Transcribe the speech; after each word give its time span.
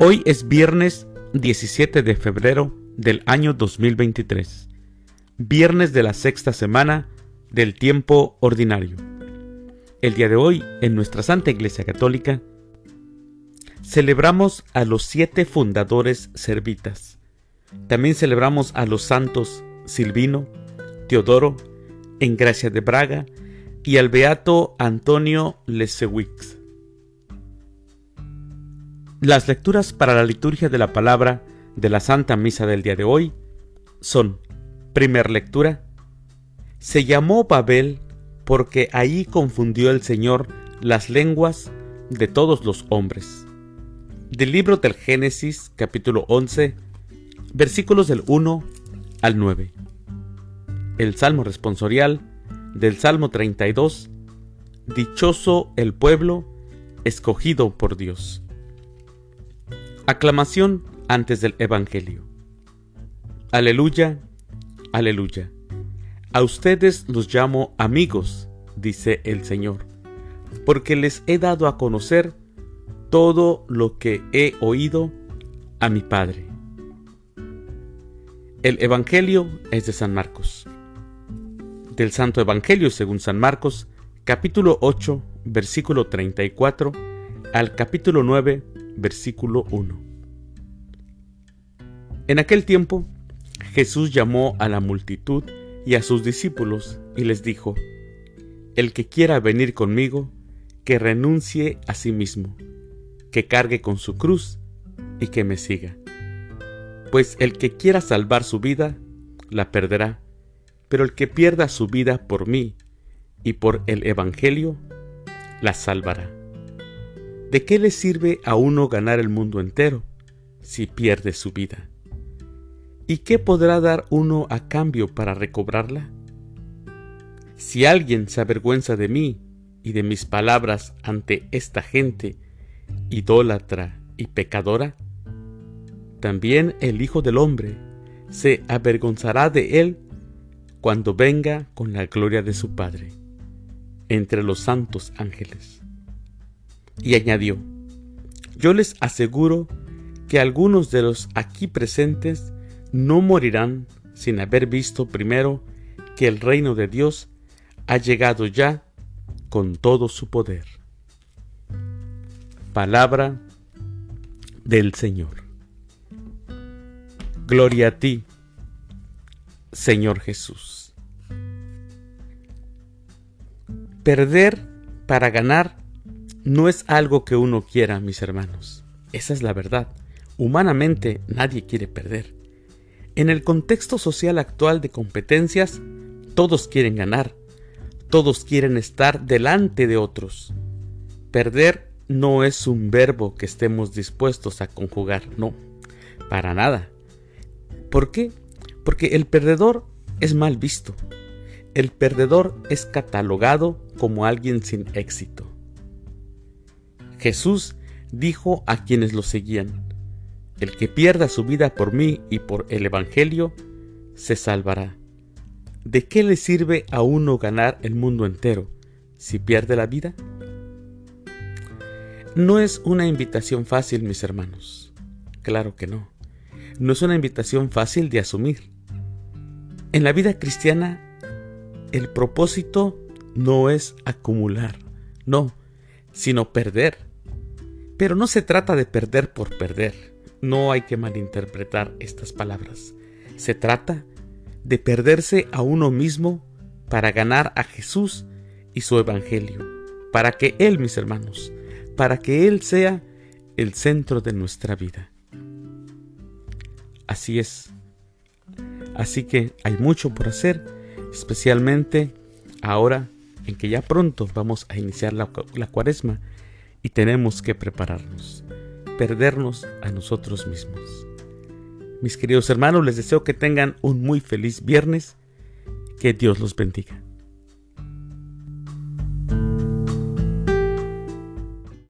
Hoy 0.00 0.22
es 0.26 0.46
viernes 0.46 1.08
17 1.32 2.04
de 2.04 2.14
febrero 2.14 2.72
del 2.96 3.24
año 3.26 3.52
2023, 3.52 4.68
viernes 5.38 5.92
de 5.92 6.04
la 6.04 6.14
sexta 6.14 6.52
semana 6.52 7.08
del 7.50 7.74
tiempo 7.74 8.38
ordinario. 8.38 8.96
El 10.00 10.14
día 10.14 10.28
de 10.28 10.36
hoy, 10.36 10.62
en 10.82 10.94
nuestra 10.94 11.24
Santa 11.24 11.50
Iglesia 11.50 11.82
Católica, 11.82 12.40
celebramos 13.82 14.62
a 14.72 14.84
los 14.84 15.02
siete 15.02 15.44
fundadores 15.44 16.30
servitas. 16.32 17.18
También 17.88 18.14
celebramos 18.14 18.70
a 18.76 18.86
los 18.86 19.02
santos 19.02 19.64
Silvino, 19.84 20.46
Teodoro, 21.08 21.56
Engracia 22.20 22.70
de 22.70 22.82
Braga 22.82 23.26
y 23.82 23.96
al 23.96 24.10
beato 24.10 24.76
Antonio 24.78 25.56
Lesewix. 25.66 26.57
Las 29.20 29.48
lecturas 29.48 29.92
para 29.92 30.14
la 30.14 30.22
liturgia 30.22 30.68
de 30.68 30.78
la 30.78 30.92
palabra 30.92 31.42
de 31.74 31.88
la 31.88 31.98
Santa 31.98 32.36
Misa 32.36 32.66
del 32.66 32.82
día 32.82 32.94
de 32.94 33.02
hoy 33.02 33.32
son, 34.00 34.38
primer 34.92 35.28
lectura, 35.28 35.82
se 36.78 37.04
llamó 37.04 37.42
Babel 37.42 37.98
porque 38.44 38.88
ahí 38.92 39.24
confundió 39.24 39.90
el 39.90 40.02
Señor 40.02 40.46
las 40.80 41.10
lenguas 41.10 41.72
de 42.10 42.28
todos 42.28 42.64
los 42.64 42.84
hombres. 42.90 43.44
Del 44.30 44.52
libro 44.52 44.76
del 44.76 44.94
Génesis 44.94 45.72
capítulo 45.74 46.24
11, 46.28 46.76
versículos 47.52 48.06
del 48.06 48.22
1 48.24 48.62
al 49.22 49.36
9. 49.36 49.72
El 50.98 51.16
Salmo 51.16 51.42
responsorial 51.42 52.20
del 52.72 52.96
Salmo 52.98 53.30
32, 53.30 54.10
Dichoso 54.94 55.72
el 55.76 55.92
pueblo 55.92 56.44
escogido 57.02 57.76
por 57.76 57.96
Dios. 57.96 58.44
Aclamación 60.08 60.84
antes 61.08 61.42
del 61.42 61.54
Evangelio. 61.58 62.24
Aleluya, 63.52 64.18
aleluya. 64.90 65.52
A 66.32 66.42
ustedes 66.42 67.04
los 67.08 67.34
llamo 67.34 67.74
amigos, 67.76 68.48
dice 68.74 69.20
el 69.24 69.44
Señor, 69.44 69.84
porque 70.64 70.96
les 70.96 71.22
he 71.26 71.36
dado 71.36 71.66
a 71.66 71.76
conocer 71.76 72.32
todo 73.10 73.66
lo 73.68 73.98
que 73.98 74.22
he 74.32 74.54
oído 74.62 75.12
a 75.78 75.90
mi 75.90 76.00
Padre. 76.00 76.46
El 78.62 78.82
Evangelio 78.82 79.60
es 79.70 79.84
de 79.84 79.92
San 79.92 80.14
Marcos. 80.14 80.66
Del 81.96 82.12
Santo 82.12 82.40
Evangelio 82.40 82.88
según 82.88 83.20
San 83.20 83.38
Marcos, 83.38 83.88
capítulo 84.24 84.78
8, 84.80 85.22
versículo 85.44 86.06
34 86.06 86.92
al 87.52 87.74
capítulo 87.74 88.22
9, 88.22 88.62
versículo 89.00 89.64
1. 89.70 89.98
En 92.26 92.38
aquel 92.38 92.64
tiempo, 92.64 93.06
Jesús 93.72 94.12
llamó 94.12 94.56
a 94.58 94.68
la 94.68 94.80
multitud 94.80 95.44
y 95.86 95.94
a 95.94 96.02
sus 96.02 96.22
discípulos 96.24 97.00
y 97.16 97.24
les 97.24 97.42
dijo, 97.42 97.74
El 98.76 98.92
que 98.92 99.06
quiera 99.06 99.40
venir 99.40 99.72
conmigo, 99.72 100.30
que 100.84 100.98
renuncie 100.98 101.78
a 101.86 101.94
sí 101.94 102.12
mismo, 102.12 102.56
que 103.30 103.46
cargue 103.46 103.80
con 103.80 103.98
su 103.98 104.16
cruz 104.16 104.58
y 105.20 105.28
que 105.28 105.44
me 105.44 105.56
siga. 105.56 105.96
Pues 107.10 107.36
el 107.40 107.54
que 107.54 107.76
quiera 107.76 108.00
salvar 108.00 108.44
su 108.44 108.60
vida, 108.60 108.98
la 109.50 109.70
perderá, 109.72 110.20
pero 110.88 111.04
el 111.04 111.14
que 111.14 111.26
pierda 111.26 111.68
su 111.68 111.86
vida 111.86 112.26
por 112.26 112.46
mí 112.46 112.76
y 113.42 113.54
por 113.54 113.82
el 113.86 114.06
Evangelio, 114.06 114.76
la 115.62 115.72
salvará. 115.72 116.37
¿De 117.50 117.64
qué 117.64 117.78
le 117.78 117.90
sirve 117.90 118.40
a 118.44 118.56
uno 118.56 118.88
ganar 118.88 119.18
el 119.18 119.30
mundo 119.30 119.60
entero 119.60 120.02
si 120.60 120.86
pierde 120.86 121.32
su 121.32 121.52
vida? 121.52 121.88
¿Y 123.06 123.18
qué 123.18 123.38
podrá 123.38 123.80
dar 123.80 124.04
uno 124.10 124.46
a 124.50 124.68
cambio 124.68 125.08
para 125.08 125.32
recobrarla? 125.32 126.10
Si 127.56 127.86
alguien 127.86 128.28
se 128.28 128.42
avergüenza 128.42 128.96
de 128.96 129.08
mí 129.08 129.40
y 129.82 129.92
de 129.92 130.02
mis 130.02 130.26
palabras 130.26 130.92
ante 131.02 131.48
esta 131.50 131.80
gente 131.80 132.36
idólatra 133.08 133.98
y 134.18 134.26
pecadora, 134.26 134.94
también 136.20 136.76
el 136.80 137.00
Hijo 137.00 137.22
del 137.22 137.38
Hombre 137.38 137.78
se 138.28 138.62
avergonzará 138.68 139.48
de 139.48 139.80
él 139.80 139.96
cuando 140.82 141.14
venga 141.14 141.70
con 141.72 141.94
la 141.94 142.04
gloria 142.04 142.42
de 142.42 142.52
su 142.52 142.74
Padre 142.74 143.08
entre 144.10 144.42
los 144.42 144.60
santos 144.60 145.14
ángeles. 145.16 145.80
Y 147.00 147.14
añadió, 147.14 147.58
yo 148.56 148.74
les 148.74 148.96
aseguro 149.00 149.68
que 150.28 150.40
algunos 150.40 150.90
de 150.90 151.02
los 151.02 151.28
aquí 151.34 151.66
presentes 151.66 152.52
no 152.92 153.20
morirán 153.20 153.86
sin 154.14 154.40
haber 154.40 154.66
visto 154.66 155.06
primero 155.06 155.62
que 156.16 156.26
el 156.26 156.40
reino 156.40 156.74
de 156.74 156.88
Dios 156.88 157.28
ha 157.86 157.96
llegado 157.96 158.46
ya 158.46 158.82
con 159.48 159.76
todo 159.76 160.08
su 160.08 160.28
poder. 160.28 160.64
Palabra 162.72 163.40
del 164.64 164.94
Señor. 164.94 165.42
Gloria 167.46 167.88
a 167.88 167.98
ti, 167.98 168.24
Señor 169.72 170.20
Jesús. 170.20 170.92
Perder 174.02 174.66
para 175.06 175.30
ganar 175.30 175.77
no 176.48 176.66
es 176.68 176.84
algo 176.86 177.26
que 177.26 177.36
uno 177.36 177.66
quiera, 177.66 178.00
mis 178.00 178.22
hermanos. 178.22 178.82
Esa 179.12 179.34
es 179.34 179.42
la 179.42 179.52
verdad. 179.52 179.88
Humanamente 180.38 181.20
nadie 181.28 181.66
quiere 181.66 181.88
perder. 181.88 182.34
En 183.16 183.28
el 183.28 183.44
contexto 183.44 183.98
social 183.98 184.38
actual 184.38 184.80
de 184.80 184.88
competencias, 184.88 185.80
todos 186.34 186.66
quieren 186.66 186.96
ganar. 186.96 187.34
Todos 188.08 188.46
quieren 188.46 188.78
estar 188.78 189.26
delante 189.26 189.86
de 189.86 189.98
otros. 189.98 190.54
Perder 191.30 191.90
no 192.08 192.44
es 192.44 192.66
un 192.66 192.90
verbo 192.90 193.34
que 193.34 193.44
estemos 193.44 193.92
dispuestos 193.92 194.62
a 194.62 194.68
conjugar, 194.68 195.24
no, 195.36 195.52
para 196.30 196.54
nada. 196.54 196.88
¿Por 197.90 198.10
qué? 198.10 198.32
Porque 198.84 199.08
el 199.08 199.26
perdedor 199.26 199.84
es 200.20 200.34
mal 200.34 200.56
visto. 200.56 200.94
El 201.74 201.90
perdedor 201.90 202.56
es 202.70 202.86
catalogado 202.86 203.86
como 203.98 204.24
alguien 204.24 204.62
sin 204.62 204.86
éxito. 204.94 205.47
Jesús 207.18 207.76
dijo 208.12 208.64
a 208.66 208.84
quienes 208.84 209.12
lo 209.12 209.22
seguían, 209.22 209.84
El 210.60 210.76
que 210.76 210.88
pierda 210.88 211.28
su 211.28 211.44
vida 211.44 211.74
por 211.74 211.92
mí 211.92 212.20
y 212.30 212.40
por 212.40 212.66
el 212.68 212.86
Evangelio, 212.86 213.52
se 214.14 214.34
salvará. 214.36 214.96
¿De 215.84 216.06
qué 216.06 216.22
le 216.22 216.36
sirve 216.36 216.84
a 216.90 217.02
uno 217.02 217.38
ganar 217.38 217.78
el 217.82 217.94
mundo 217.94 218.26
entero 218.26 218.70
si 219.16 219.38
pierde 219.38 219.76
la 219.76 219.86
vida? 219.86 220.14
No 222.34 222.58
es 222.58 222.80
una 222.84 223.06
invitación 223.06 223.66
fácil, 223.66 224.02
mis 224.02 224.22
hermanos. 224.22 224.92
Claro 225.42 225.76
que 225.76 225.86
no. 225.86 226.10
No 226.78 226.92
es 226.92 227.02
una 227.02 227.14
invitación 227.14 227.70
fácil 227.70 228.10
de 228.10 228.20
asumir. 228.20 228.70
En 229.92 230.04
la 230.04 230.12
vida 230.12 230.38
cristiana, 230.38 231.00
el 231.92 232.08
propósito 232.10 232.98
no 233.34 233.70
es 233.70 233.94
acumular, 234.04 234.78
no, 235.24 235.54
sino 236.18 236.52
perder. 236.52 236.98
Pero 237.96 238.16
no 238.16 238.26
se 238.26 238.42
trata 238.42 238.74
de 238.74 238.86
perder 238.86 239.32
por 239.32 239.56
perder. 239.56 239.94
No 240.42 240.72
hay 240.72 240.80
que 240.82 240.96
malinterpretar 240.96 241.94
estas 242.00 242.32
palabras. 242.32 242.92
Se 243.36 243.54
trata 243.54 244.04
de 244.64 244.78
perderse 244.78 245.46
a 245.52 245.62
uno 245.62 245.92
mismo 245.92 246.44
para 246.88 247.12
ganar 247.12 247.52
a 247.54 247.62
Jesús 247.62 248.26
y 248.74 248.80
su 248.80 248.98
Evangelio, 248.98 249.64
para 250.12 250.32
que 250.32 250.56
Él, 250.58 250.80
mis 250.80 250.96
hermanos, 250.96 251.52
para 251.96 252.18
que 252.18 252.48
Él 252.48 252.62
sea 252.62 253.00
el 253.56 253.74
centro 253.74 254.20
de 254.20 254.32
nuestra 254.32 254.74
vida. 254.74 255.12
Así 257.06 257.38
es. 257.38 257.70
Así 258.96 259.22
que 259.22 259.52
hay 259.62 259.76
mucho 259.78 260.12
por 260.12 260.26
hacer, 260.26 260.64
especialmente 261.12 262.12
ahora 262.60 263.08
en 263.48 263.56
que 263.56 263.70
ya 263.70 263.80
pronto 263.80 264.28
vamos 264.34 264.66
a 264.68 264.78
iniciar 264.78 265.14
la, 265.14 265.30
la 265.54 265.66
cuaresma 265.66 266.20
y 266.82 266.90
tenemos 266.90 267.40
que 267.40 267.54
prepararnos, 267.54 268.44
perdernos 268.98 269.66
a 269.82 269.90
nosotros 269.90 270.46
mismos. 270.46 271.06
Mis 272.02 272.18
queridos 272.18 272.50
hermanos, 272.50 272.84
les 272.84 272.96
deseo 272.96 273.24
que 273.24 273.32
tengan 273.32 273.76
un 273.80 274.02
muy 274.02 274.20
feliz 274.20 274.66
viernes, 274.66 275.16
que 275.98 276.12
Dios 276.12 276.40
los 276.40 276.54
bendiga. 276.54 277.02